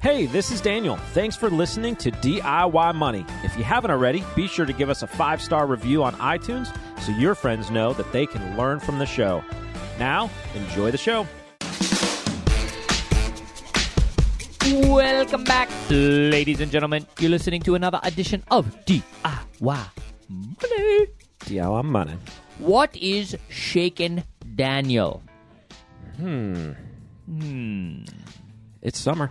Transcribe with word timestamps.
Hey, 0.00 0.24
this 0.24 0.50
is 0.50 0.62
Daniel. 0.62 0.96
Thanks 1.12 1.36
for 1.36 1.50
listening 1.50 1.94
to 1.96 2.10
DIY 2.10 2.94
Money. 2.94 3.26
If 3.44 3.54
you 3.58 3.64
haven't 3.64 3.90
already, 3.90 4.24
be 4.34 4.48
sure 4.48 4.64
to 4.64 4.72
give 4.72 4.88
us 4.88 5.02
a 5.02 5.06
five 5.06 5.42
star 5.42 5.66
review 5.66 6.02
on 6.02 6.14
iTunes 6.14 6.74
so 7.02 7.12
your 7.12 7.34
friends 7.34 7.70
know 7.70 7.92
that 7.92 8.10
they 8.10 8.24
can 8.24 8.56
learn 8.56 8.80
from 8.80 8.98
the 8.98 9.04
show. 9.04 9.44
Now, 9.98 10.30
enjoy 10.54 10.90
the 10.90 10.96
show. 10.96 11.26
Welcome 14.90 15.44
back, 15.44 15.68
ladies 15.90 16.62
and 16.62 16.72
gentlemen. 16.72 17.06
You're 17.18 17.30
listening 17.30 17.60
to 17.64 17.74
another 17.74 18.00
edition 18.02 18.42
of 18.50 18.74
DIY 18.86 19.02
Money. 20.30 21.06
DIY 21.40 21.84
Money. 21.84 22.16
What 22.56 22.96
is 22.96 23.36
shaking 23.50 24.24
Daniel? 24.54 25.22
Hmm. 26.16 26.72
Hmm. 27.26 28.04
It's 28.80 28.98
summer. 28.98 29.30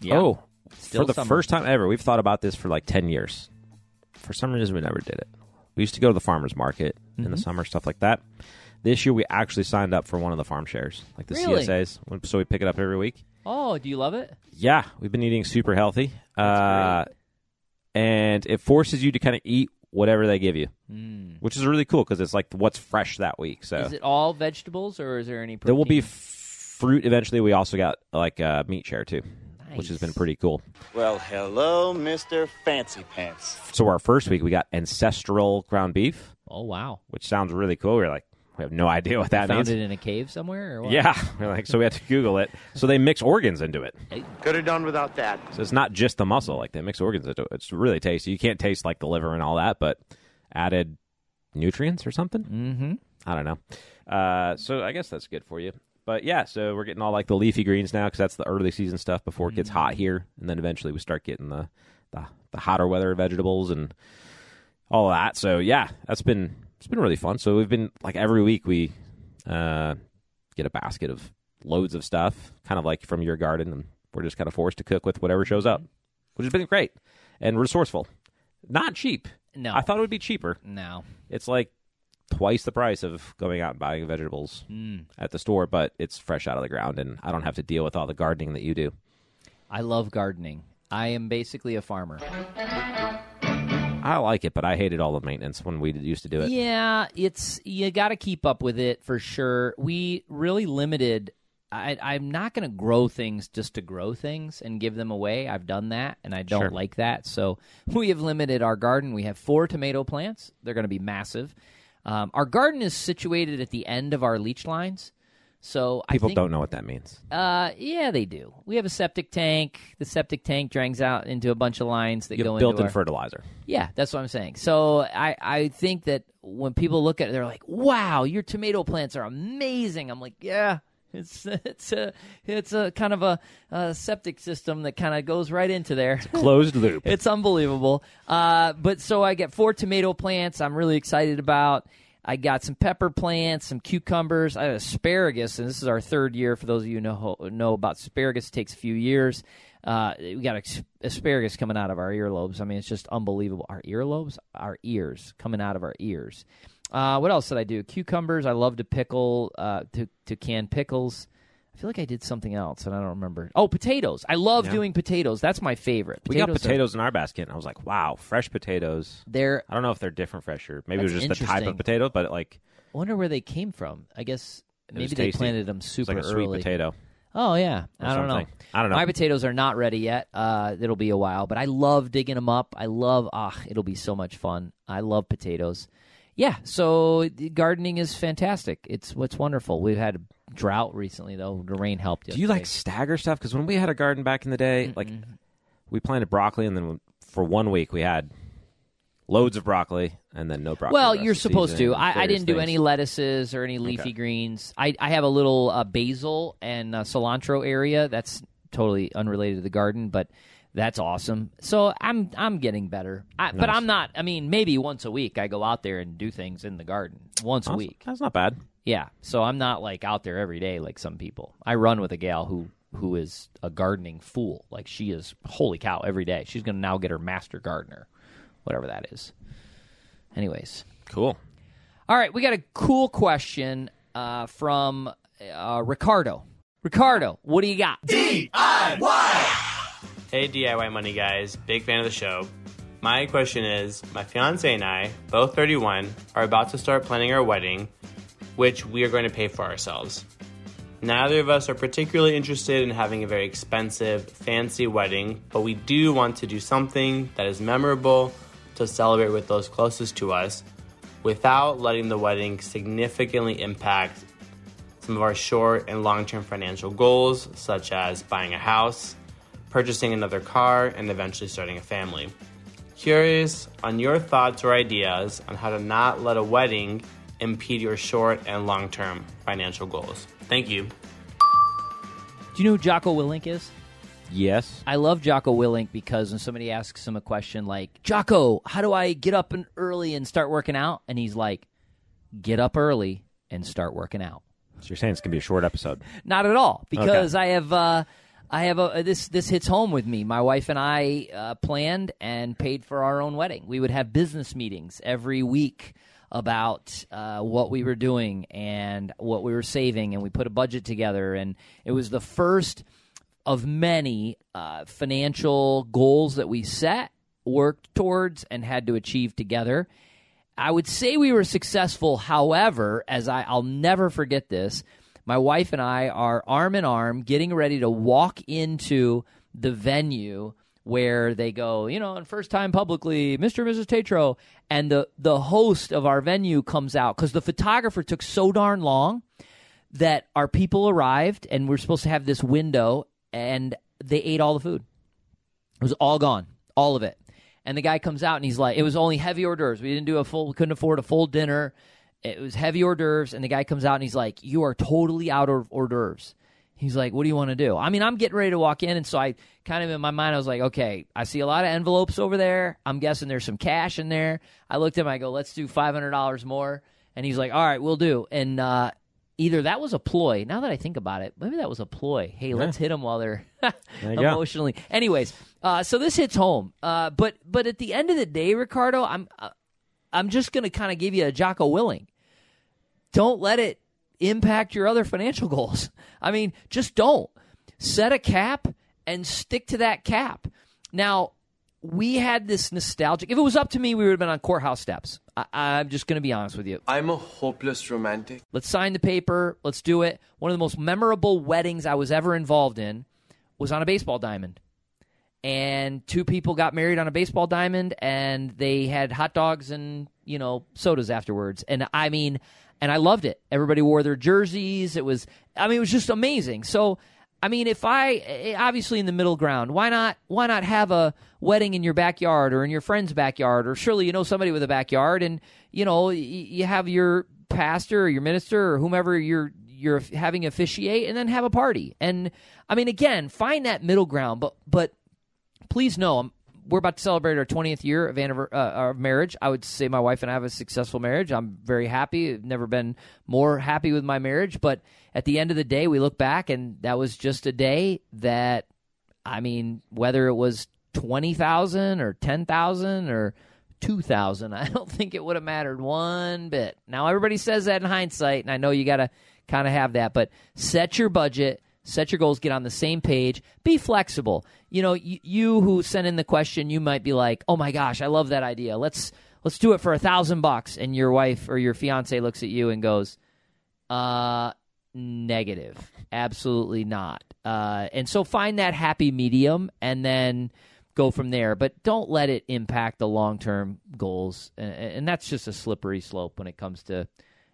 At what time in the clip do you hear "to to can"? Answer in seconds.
159.92-160.66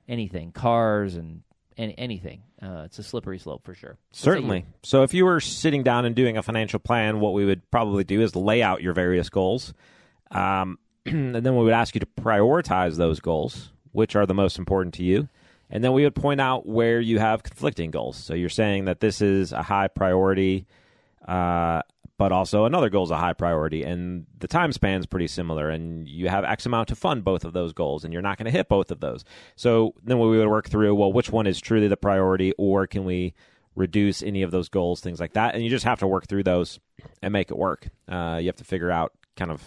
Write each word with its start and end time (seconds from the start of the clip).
anything, 0.08 0.52
cars 0.52 1.14
and 1.14 1.42
any, 1.76 1.94
anything. 1.98 2.42
Uh, 2.62 2.82
it's 2.84 2.98
a 2.98 3.02
slippery 3.02 3.38
slope 3.38 3.64
for 3.64 3.74
sure. 3.74 3.96
Certainly. 4.12 4.66
So 4.82 5.02
if 5.02 5.14
you 5.14 5.24
were 5.24 5.40
sitting 5.40 5.82
down 5.82 6.04
and 6.04 6.14
doing 6.14 6.36
a 6.36 6.42
financial 6.42 6.78
plan, 6.78 7.20
what 7.20 7.32
we 7.32 7.44
would 7.44 7.68
probably 7.70 8.04
do 8.04 8.20
is 8.20 8.34
lay 8.36 8.62
out 8.62 8.82
your 8.82 8.92
various 8.92 9.28
goals. 9.28 9.74
Um, 10.30 10.78
and 11.06 11.34
then 11.34 11.56
we 11.56 11.64
would 11.64 11.72
ask 11.72 11.94
you 11.94 12.00
to 12.00 12.06
prioritize 12.06 12.96
those 12.96 13.20
goals, 13.20 13.72
which 13.92 14.16
are 14.16 14.26
the 14.26 14.34
most 14.34 14.58
important 14.58 14.94
to 14.94 15.04
you. 15.04 15.28
And 15.70 15.82
then 15.82 15.92
we 15.92 16.04
would 16.04 16.14
point 16.14 16.40
out 16.40 16.66
where 16.66 17.00
you 17.00 17.18
have 17.18 17.42
conflicting 17.42 17.90
goals. 17.90 18.16
So 18.16 18.34
you're 18.34 18.48
saying 18.48 18.84
that 18.84 19.00
this 19.00 19.20
is 19.20 19.52
a 19.52 19.62
high 19.62 19.88
priority, 19.88 20.66
uh, 21.26 21.82
but 22.24 22.32
also 22.32 22.64
another 22.64 22.88
goal 22.88 23.04
is 23.04 23.10
a 23.10 23.18
high 23.18 23.34
priority, 23.34 23.82
and 23.82 24.24
the 24.38 24.48
time 24.48 24.72
span 24.72 24.98
is 24.98 25.04
pretty 25.04 25.26
similar, 25.26 25.68
and 25.68 26.08
you 26.08 26.26
have 26.30 26.42
X 26.42 26.64
amount 26.64 26.88
to 26.88 26.94
fund 26.94 27.22
both 27.22 27.44
of 27.44 27.52
those 27.52 27.74
goals, 27.74 28.02
and 28.02 28.14
you're 28.14 28.22
not 28.22 28.38
going 28.38 28.46
to 28.46 28.50
hit 28.50 28.66
both 28.66 28.90
of 28.90 29.00
those. 29.00 29.26
So 29.56 29.92
then 30.02 30.18
we 30.18 30.38
would 30.38 30.48
work 30.48 30.70
through 30.70 30.94
well, 30.94 31.12
which 31.12 31.28
one 31.28 31.46
is 31.46 31.60
truly 31.60 31.86
the 31.86 31.98
priority, 31.98 32.54
or 32.56 32.86
can 32.86 33.04
we 33.04 33.34
reduce 33.76 34.22
any 34.22 34.40
of 34.40 34.52
those 34.52 34.70
goals, 34.70 35.02
things 35.02 35.20
like 35.20 35.34
that, 35.34 35.54
and 35.54 35.62
you 35.62 35.68
just 35.68 35.84
have 35.84 35.98
to 35.98 36.06
work 36.06 36.26
through 36.26 36.44
those 36.44 36.80
and 37.20 37.30
make 37.30 37.50
it 37.50 37.58
work. 37.58 37.88
Uh, 38.08 38.38
you 38.40 38.46
have 38.46 38.56
to 38.56 38.64
figure 38.64 38.90
out 38.90 39.12
kind 39.36 39.50
of 39.50 39.62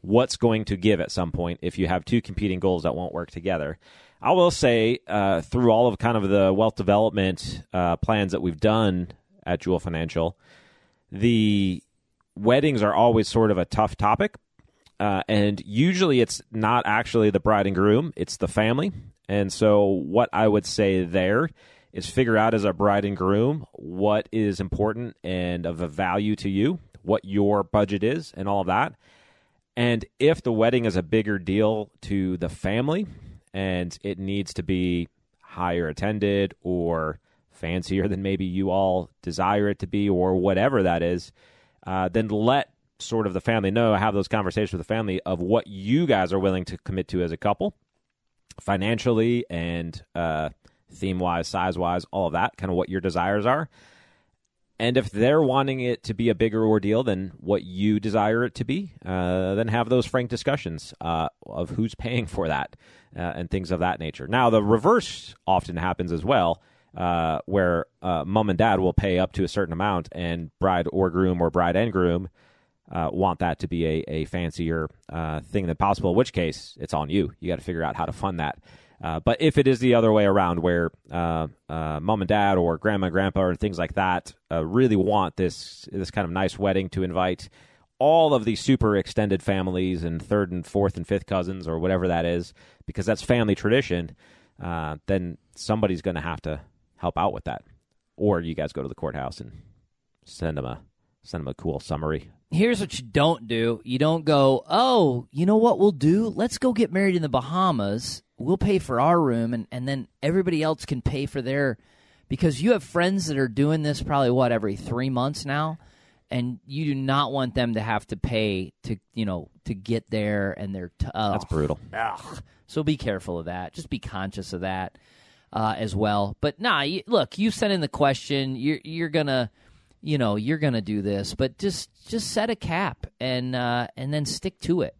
what's 0.00 0.36
going 0.36 0.64
to 0.64 0.76
give 0.76 1.00
at 1.00 1.12
some 1.12 1.30
point 1.30 1.60
if 1.62 1.78
you 1.78 1.86
have 1.86 2.04
two 2.04 2.20
competing 2.20 2.58
goals 2.58 2.82
that 2.82 2.96
won't 2.96 3.14
work 3.14 3.30
together. 3.30 3.78
I 4.20 4.32
will 4.32 4.50
say, 4.50 4.98
uh, 5.06 5.40
through 5.40 5.70
all 5.70 5.86
of 5.86 5.98
kind 5.98 6.16
of 6.16 6.28
the 6.28 6.52
wealth 6.52 6.74
development 6.74 7.62
uh, 7.72 7.94
plans 7.94 8.32
that 8.32 8.42
we've 8.42 8.58
done 8.58 9.12
at 9.46 9.60
Joule 9.60 9.78
Financial, 9.78 10.36
the 11.10 11.82
weddings 12.36 12.82
are 12.82 12.94
always 12.94 13.28
sort 13.28 13.50
of 13.50 13.58
a 13.58 13.64
tough 13.64 13.96
topic. 13.96 14.36
Uh, 15.00 15.22
and 15.28 15.60
usually 15.64 16.20
it's 16.20 16.40
not 16.52 16.86
actually 16.86 17.30
the 17.30 17.40
bride 17.40 17.66
and 17.66 17.74
groom, 17.74 18.12
it's 18.16 18.36
the 18.36 18.48
family. 18.48 18.92
And 19.28 19.52
so, 19.52 19.84
what 19.84 20.28
I 20.32 20.46
would 20.46 20.66
say 20.66 21.04
there 21.04 21.48
is 21.92 22.08
figure 22.08 22.36
out 22.36 22.54
as 22.54 22.64
a 22.64 22.72
bride 22.72 23.04
and 23.04 23.16
groom 23.16 23.66
what 23.72 24.28
is 24.32 24.60
important 24.60 25.16
and 25.24 25.66
of 25.66 25.80
a 25.80 25.88
value 25.88 26.36
to 26.36 26.48
you, 26.48 26.78
what 27.02 27.24
your 27.24 27.62
budget 27.62 28.04
is, 28.04 28.32
and 28.36 28.48
all 28.48 28.60
of 28.60 28.66
that. 28.66 28.94
And 29.76 30.04
if 30.18 30.42
the 30.42 30.52
wedding 30.52 30.84
is 30.84 30.96
a 30.96 31.02
bigger 31.02 31.38
deal 31.38 31.90
to 32.02 32.36
the 32.36 32.48
family 32.48 33.06
and 33.52 33.96
it 34.02 34.18
needs 34.18 34.54
to 34.54 34.62
be 34.62 35.08
higher 35.40 35.88
attended 35.88 36.54
or 36.62 37.18
fancier 37.54 38.08
than 38.08 38.22
maybe 38.22 38.44
you 38.44 38.70
all 38.70 39.10
desire 39.22 39.68
it 39.68 39.78
to 39.78 39.86
be, 39.86 40.08
or 40.08 40.36
whatever 40.36 40.82
that 40.82 41.02
is, 41.02 41.32
uh, 41.86 42.08
then 42.08 42.28
let 42.28 42.70
sort 42.98 43.26
of 43.26 43.32
the 43.32 43.40
family 43.40 43.70
know, 43.70 43.94
have 43.94 44.14
those 44.14 44.28
conversations 44.28 44.72
with 44.72 44.86
the 44.86 44.94
family 44.94 45.20
of 45.22 45.40
what 45.40 45.66
you 45.66 46.06
guys 46.06 46.32
are 46.32 46.38
willing 46.38 46.64
to 46.64 46.78
commit 46.78 47.08
to 47.08 47.22
as 47.22 47.32
a 47.32 47.36
couple, 47.36 47.74
financially 48.60 49.44
and 49.50 50.04
uh, 50.14 50.48
theme 50.92 51.18
wise, 51.18 51.48
size 51.48 51.76
wise, 51.76 52.04
all 52.10 52.26
of 52.26 52.32
that, 52.32 52.56
kind 52.56 52.70
of 52.70 52.76
what 52.76 52.88
your 52.88 53.00
desires 53.00 53.46
are. 53.46 53.68
And 54.78 54.96
if 54.96 55.10
they're 55.10 55.42
wanting 55.42 55.80
it 55.80 56.02
to 56.04 56.14
be 56.14 56.28
a 56.28 56.34
bigger 56.34 56.64
ordeal 56.66 57.04
than 57.04 57.32
what 57.38 57.62
you 57.62 58.00
desire 58.00 58.44
it 58.44 58.56
to 58.56 58.64
be, 58.64 58.92
uh, 59.04 59.54
then 59.54 59.68
have 59.68 59.88
those 59.88 60.04
frank 60.04 60.30
discussions 60.30 60.92
uh, 61.00 61.28
of 61.46 61.70
who's 61.70 61.94
paying 61.94 62.26
for 62.26 62.48
that 62.48 62.76
uh, 63.16 63.20
and 63.20 63.50
things 63.50 63.70
of 63.70 63.80
that 63.80 64.00
nature. 64.00 64.26
Now, 64.26 64.50
the 64.50 64.62
reverse 64.62 65.36
often 65.46 65.76
happens 65.76 66.10
as 66.10 66.24
well, 66.24 66.60
uh, 66.96 67.40
where 67.46 67.86
uh, 68.02 68.24
mom 68.26 68.50
and 68.50 68.58
dad 68.58 68.80
will 68.80 68.92
pay 68.92 69.18
up 69.18 69.32
to 69.32 69.44
a 69.44 69.48
certain 69.48 69.72
amount, 69.72 70.08
and 70.12 70.50
bride 70.58 70.86
or 70.92 71.10
groom 71.10 71.40
or 71.40 71.50
bride 71.50 71.76
and 71.76 71.92
groom 71.92 72.28
uh, 72.92 73.08
want 73.12 73.38
that 73.40 73.58
to 73.60 73.68
be 73.68 73.86
a, 73.86 74.04
a 74.08 74.24
fancier 74.26 74.88
thing 75.50 75.66
than 75.66 75.76
possible, 75.76 76.10
in 76.10 76.16
which 76.16 76.32
case 76.32 76.76
it's 76.80 76.94
on 76.94 77.10
you. 77.10 77.32
You 77.40 77.48
got 77.48 77.58
to 77.58 77.64
figure 77.64 77.82
out 77.82 77.96
how 77.96 78.04
to 78.04 78.12
fund 78.12 78.40
that. 78.40 78.58
Uh, 79.02 79.20
but 79.20 79.36
if 79.40 79.58
it 79.58 79.66
is 79.66 79.80
the 79.80 79.94
other 79.94 80.12
way 80.12 80.24
around, 80.24 80.60
where 80.60 80.90
uh, 81.10 81.46
uh, 81.68 82.00
mom 82.00 82.22
and 82.22 82.28
dad 82.28 82.56
or 82.56 82.78
grandma 82.78 83.06
and 83.06 83.12
grandpa 83.12 83.48
and 83.48 83.60
things 83.60 83.78
like 83.78 83.94
that 83.94 84.32
uh, 84.50 84.64
really 84.64 84.96
want 84.96 85.36
this 85.36 85.86
this 85.92 86.10
kind 86.10 86.24
of 86.24 86.30
nice 86.30 86.58
wedding 86.58 86.88
to 86.88 87.02
invite 87.02 87.50
all 87.98 88.34
of 88.34 88.44
these 88.44 88.60
super 88.60 88.96
extended 88.96 89.42
families 89.42 90.04
and 90.04 90.22
third 90.22 90.52
and 90.52 90.66
fourth 90.66 90.96
and 90.96 91.06
fifth 91.06 91.26
cousins 91.26 91.68
or 91.68 91.78
whatever 91.78 92.08
that 92.08 92.24
is, 92.24 92.54
because 92.86 93.04
that's 93.06 93.22
family 93.22 93.54
tradition, 93.54 94.16
uh, 94.62 94.96
then 95.06 95.36
somebody's 95.54 96.02
going 96.02 96.16
to 96.16 96.20
have 96.20 96.40
to 96.40 96.60
help 97.04 97.18
out 97.18 97.32
with 97.32 97.44
that, 97.44 97.62
or 98.16 98.40
you 98.40 98.54
guys 98.54 98.72
go 98.72 98.82
to 98.82 98.88
the 98.88 98.94
courthouse 98.94 99.40
and 99.40 99.52
send 100.24 100.56
them 100.56 100.64
a 100.64 100.80
send 101.22 101.42
them 101.42 101.48
a 101.48 101.54
cool 101.54 101.80
summary 101.80 102.30
here's 102.54 102.80
what 102.80 102.98
you 102.98 103.04
don't 103.04 103.46
do. 103.46 103.80
You 103.84 103.98
don't 103.98 104.24
go, 104.24 104.64
oh, 104.68 105.26
you 105.30 105.44
know 105.44 105.56
what 105.56 105.78
we'll 105.78 105.92
do? 105.92 106.28
Let's 106.28 106.58
go 106.58 106.72
get 106.72 106.92
married 106.92 107.16
in 107.16 107.22
the 107.22 107.28
Bahamas. 107.28 108.22
We'll 108.38 108.58
pay 108.58 108.78
for 108.78 109.00
our 109.00 109.20
room, 109.20 109.54
and, 109.54 109.66
and 109.70 109.86
then 109.86 110.08
everybody 110.22 110.62
else 110.62 110.84
can 110.84 111.02
pay 111.02 111.26
for 111.26 111.42
their. 111.42 111.78
Because 112.28 112.60
you 112.60 112.72
have 112.72 112.82
friends 112.82 113.26
that 113.26 113.36
are 113.36 113.48
doing 113.48 113.82
this 113.82 114.02
probably, 114.02 114.30
what, 114.30 114.50
every 114.50 114.76
three 114.76 115.10
months 115.10 115.44
now? 115.44 115.78
And 116.30 116.58
you 116.66 116.86
do 116.86 116.94
not 116.94 117.32
want 117.32 117.54
them 117.54 117.74
to 117.74 117.80
have 117.80 118.06
to 118.08 118.16
pay 118.16 118.72
to, 118.84 118.96
you 119.12 119.26
know, 119.26 119.50
to 119.66 119.74
get 119.74 120.10
there, 120.10 120.52
and 120.56 120.74
they're. 120.74 120.90
T- 120.98 121.06
oh, 121.14 121.32
That's 121.32 121.44
brutal. 121.44 121.78
Ugh. 121.92 122.42
So 122.66 122.82
be 122.82 122.96
careful 122.96 123.38
of 123.38 123.44
that. 123.44 123.74
Just 123.74 123.90
be 123.90 123.98
conscious 123.98 124.52
of 124.52 124.62
that 124.62 124.96
uh, 125.54 125.74
as 125.78 125.94
well. 125.94 126.36
But 126.40 126.60
nah, 126.60 126.82
you, 126.82 127.02
look, 127.06 127.38
you 127.38 127.50
sent 127.50 127.72
in 127.72 127.80
the 127.80 127.88
question. 127.88 128.56
You're 128.56 128.80
you're 128.84 129.08
gonna 129.08 129.50
you 130.02 130.18
know 130.18 130.36
you're 130.36 130.58
to 130.58 130.80
do 130.82 131.00
this, 131.00 131.34
but 131.34 131.56
just 131.58 131.88
just 132.08 132.32
set 132.32 132.50
a 132.50 132.56
cap 132.56 133.06
and 133.20 133.54
uh, 133.56 133.86
and 133.96 134.12
then 134.12 134.26
stick 134.26 134.60
to 134.60 134.82
it. 134.82 134.96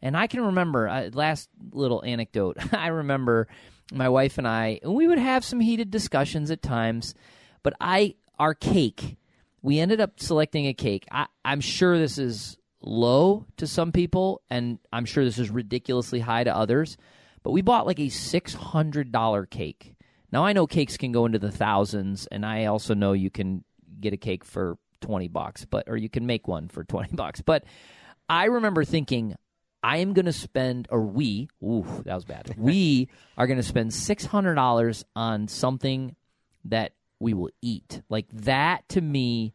And 0.00 0.16
I 0.16 0.28
can 0.28 0.46
remember 0.46 0.88
uh, 0.88 1.10
last 1.12 1.48
little 1.72 2.04
anecdote. 2.04 2.56
I 2.72 2.88
remember 2.88 3.48
my 3.92 4.08
wife 4.08 4.38
and 4.38 4.46
I, 4.46 4.80
and 4.82 4.94
we 4.94 5.08
would 5.08 5.18
have 5.18 5.44
some 5.44 5.60
heated 5.60 5.90
discussions 5.90 6.50
at 6.50 6.62
times. 6.62 7.14
But 7.62 7.74
I, 7.80 8.14
our 8.38 8.54
cake, 8.54 9.16
we 9.62 9.80
ended 9.80 10.00
up 10.00 10.20
selecting 10.20 10.66
a 10.66 10.74
cake. 10.74 11.06
I, 11.10 11.26
I'm 11.44 11.60
sure 11.60 11.98
this 11.98 12.18
is 12.18 12.56
low 12.82 13.46
to 13.56 13.66
some 13.66 13.90
people, 13.90 14.42
and 14.50 14.78
I'm 14.92 15.06
sure 15.06 15.24
this 15.24 15.38
is 15.38 15.50
ridiculously 15.50 16.20
high 16.20 16.44
to 16.44 16.54
others. 16.54 16.96
But 17.42 17.52
we 17.52 17.62
bought 17.62 17.86
like 17.86 17.98
a 18.00 18.08
six 18.08 18.54
hundred 18.54 19.10
dollar 19.10 19.46
cake. 19.46 19.95
Now 20.36 20.44
I 20.44 20.52
know 20.52 20.66
cakes 20.66 20.98
can 20.98 21.12
go 21.12 21.24
into 21.24 21.38
the 21.38 21.50
thousands, 21.50 22.26
and 22.26 22.44
I 22.44 22.66
also 22.66 22.92
know 22.92 23.14
you 23.14 23.30
can 23.30 23.64
get 23.98 24.12
a 24.12 24.18
cake 24.18 24.44
for 24.44 24.76
20 25.00 25.28
bucks, 25.28 25.64
but 25.64 25.88
or 25.88 25.96
you 25.96 26.10
can 26.10 26.26
make 26.26 26.46
one 26.46 26.68
for 26.68 26.84
20 26.84 27.08
bucks. 27.14 27.40
But 27.40 27.64
I 28.28 28.44
remember 28.44 28.84
thinking 28.84 29.34
I 29.82 29.96
am 29.96 30.12
going 30.12 30.26
to 30.26 30.34
spend 30.34 30.88
or 30.90 31.00
we, 31.00 31.48
ooh, 31.62 31.86
that 32.04 32.14
was 32.14 32.26
bad. 32.26 32.54
we 32.58 33.08
are 33.38 33.46
going 33.46 33.56
to 33.56 33.62
spend 33.62 33.92
$600 33.92 35.04
on 35.16 35.48
something 35.48 36.14
that 36.66 36.92
we 37.18 37.32
will 37.32 37.48
eat. 37.62 38.02
Like 38.10 38.26
that 38.30 38.86
to 38.90 39.00
me 39.00 39.54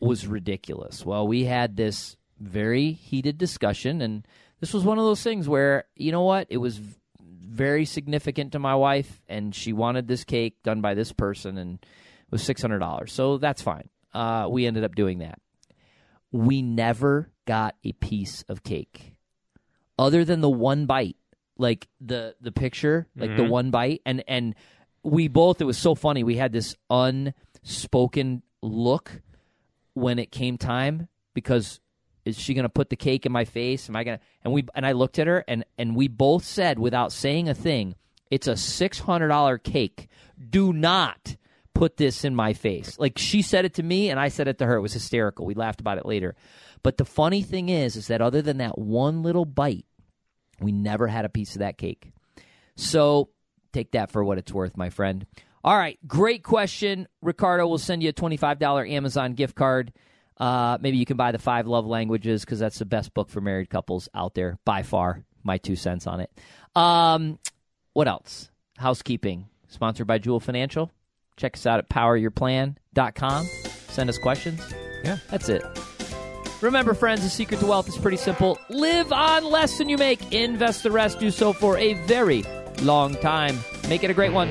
was 0.00 0.26
ridiculous. 0.26 1.06
Well, 1.06 1.28
we 1.28 1.44
had 1.44 1.76
this 1.76 2.16
very 2.40 2.90
heated 2.90 3.38
discussion 3.38 4.00
and 4.02 4.26
this 4.58 4.74
was 4.74 4.82
one 4.82 4.98
of 4.98 5.04
those 5.04 5.22
things 5.22 5.48
where, 5.48 5.84
you 5.94 6.10
know 6.10 6.22
what? 6.22 6.48
It 6.50 6.56
was 6.56 6.80
very 7.56 7.84
significant 7.84 8.52
to 8.52 8.58
my 8.58 8.74
wife 8.74 9.22
and 9.28 9.54
she 9.54 9.72
wanted 9.72 10.06
this 10.06 10.24
cake 10.24 10.62
done 10.62 10.80
by 10.80 10.94
this 10.94 11.12
person 11.12 11.58
and 11.58 11.78
it 11.82 12.32
was 12.32 12.42
six 12.42 12.60
hundred 12.60 12.80
dollars. 12.80 13.12
So 13.12 13.38
that's 13.38 13.62
fine. 13.62 13.88
Uh, 14.12 14.46
we 14.50 14.66
ended 14.66 14.84
up 14.84 14.94
doing 14.94 15.18
that. 15.18 15.40
We 16.32 16.62
never 16.62 17.30
got 17.46 17.76
a 17.84 17.92
piece 17.92 18.44
of 18.48 18.62
cake, 18.62 19.14
other 19.98 20.24
than 20.24 20.40
the 20.40 20.50
one 20.50 20.86
bite, 20.86 21.16
like 21.56 21.88
the 22.00 22.34
the 22.40 22.52
picture, 22.52 23.06
like 23.16 23.30
mm-hmm. 23.30 23.44
the 23.44 23.50
one 23.50 23.70
bite, 23.70 24.02
and 24.04 24.24
and 24.26 24.54
we 25.02 25.28
both. 25.28 25.60
It 25.60 25.64
was 25.64 25.78
so 25.78 25.94
funny. 25.94 26.24
We 26.24 26.36
had 26.36 26.52
this 26.52 26.74
unspoken 26.90 28.42
look 28.62 29.22
when 29.94 30.18
it 30.18 30.30
came 30.32 30.58
time 30.58 31.08
because 31.32 31.80
is 32.26 32.36
she 32.36 32.54
going 32.54 32.64
to 32.64 32.68
put 32.68 32.90
the 32.90 32.96
cake 32.96 33.24
in 33.24 33.32
my 33.32 33.44
face? 33.44 33.88
Am 33.88 33.96
I 33.96 34.04
going 34.04 34.18
to? 34.18 34.24
And 34.42 34.52
we 34.52 34.64
and 34.74 34.84
I 34.84 34.92
looked 34.92 35.18
at 35.18 35.28
her 35.28 35.44
and 35.46 35.64
and 35.78 35.94
we 35.94 36.08
both 36.08 36.44
said 36.44 36.78
without 36.78 37.12
saying 37.12 37.48
a 37.48 37.54
thing, 37.54 37.94
it's 38.30 38.48
a 38.48 38.56
six 38.56 38.98
hundred 38.98 39.28
dollar 39.28 39.56
cake. 39.58 40.08
Do 40.50 40.72
not 40.72 41.36
put 41.72 41.96
this 41.96 42.24
in 42.24 42.34
my 42.34 42.52
face. 42.52 42.98
Like 42.98 43.16
she 43.16 43.42
said 43.42 43.64
it 43.64 43.74
to 43.74 43.82
me 43.82 44.10
and 44.10 44.18
I 44.18 44.28
said 44.28 44.48
it 44.48 44.58
to 44.58 44.66
her. 44.66 44.74
It 44.74 44.80
was 44.80 44.92
hysterical. 44.92 45.46
We 45.46 45.54
laughed 45.54 45.80
about 45.80 45.98
it 45.98 46.06
later. 46.06 46.34
But 46.82 46.98
the 46.98 47.04
funny 47.04 47.42
thing 47.42 47.68
is, 47.68 47.96
is 47.96 48.08
that 48.08 48.20
other 48.20 48.42
than 48.42 48.58
that 48.58 48.78
one 48.78 49.22
little 49.22 49.44
bite, 49.44 49.86
we 50.60 50.72
never 50.72 51.06
had 51.06 51.24
a 51.24 51.30
piece 51.30 51.54
of 51.54 51.60
that 51.60 51.78
cake. 51.78 52.12
So 52.76 53.30
take 53.72 53.92
that 53.92 54.10
for 54.10 54.24
what 54.24 54.38
it's 54.38 54.52
worth, 54.52 54.76
my 54.76 54.90
friend. 54.90 55.26
All 55.64 55.76
right, 55.76 55.98
great 56.06 56.42
question. 56.44 57.08
Ricardo 57.22 57.66
will 57.66 57.78
send 57.78 58.02
you 58.02 58.10
a 58.10 58.12
$25 58.12 58.90
Amazon 58.90 59.34
gift 59.34 59.56
card. 59.56 59.92
Uh, 60.38 60.78
maybe 60.80 60.98
you 60.98 61.06
can 61.06 61.16
buy 61.16 61.32
the 61.32 61.38
Five 61.38 61.66
Love 61.66 61.86
Languages 61.86 62.44
because 62.44 62.58
that's 62.58 62.78
the 62.78 62.84
best 62.84 63.14
book 63.14 63.30
for 63.30 63.40
married 63.40 63.70
couples 63.70 64.08
out 64.14 64.34
there 64.34 64.58
by 64.64 64.82
far. 64.82 65.22
My 65.42 65.58
two 65.58 65.76
cents 65.76 66.06
on 66.06 66.20
it. 66.20 66.30
Um, 66.74 67.38
what 67.92 68.08
else? 68.08 68.50
Housekeeping. 68.76 69.46
Sponsored 69.68 70.06
by 70.06 70.18
Joule 70.18 70.40
Financial. 70.40 70.90
Check 71.36 71.54
us 71.56 71.66
out 71.66 71.78
at 71.78 71.88
poweryourplan.com. 71.88 73.46
Send 73.88 74.10
us 74.10 74.18
questions. 74.18 74.60
Yeah. 75.04 75.18
That's 75.30 75.48
it. 75.48 75.62
Remember, 76.62 76.94
friends, 76.94 77.22
the 77.22 77.28
secret 77.28 77.60
to 77.60 77.66
wealth 77.66 77.88
is 77.88 77.98
pretty 77.98 78.16
simple. 78.16 78.58
Live 78.70 79.12
on 79.12 79.44
less 79.44 79.78
than 79.78 79.88
you 79.88 79.98
make. 79.98 80.32
Invest 80.32 80.82
the 80.82 80.90
rest. 80.90 81.18
Do 81.20 81.30
so 81.30 81.52
for 81.52 81.76
a 81.76 81.94
very 82.04 82.44
long 82.82 83.14
time. 83.16 83.58
Make 83.88 84.04
it 84.04 84.10
a 84.10 84.14
great 84.14 84.32
one. 84.32 84.50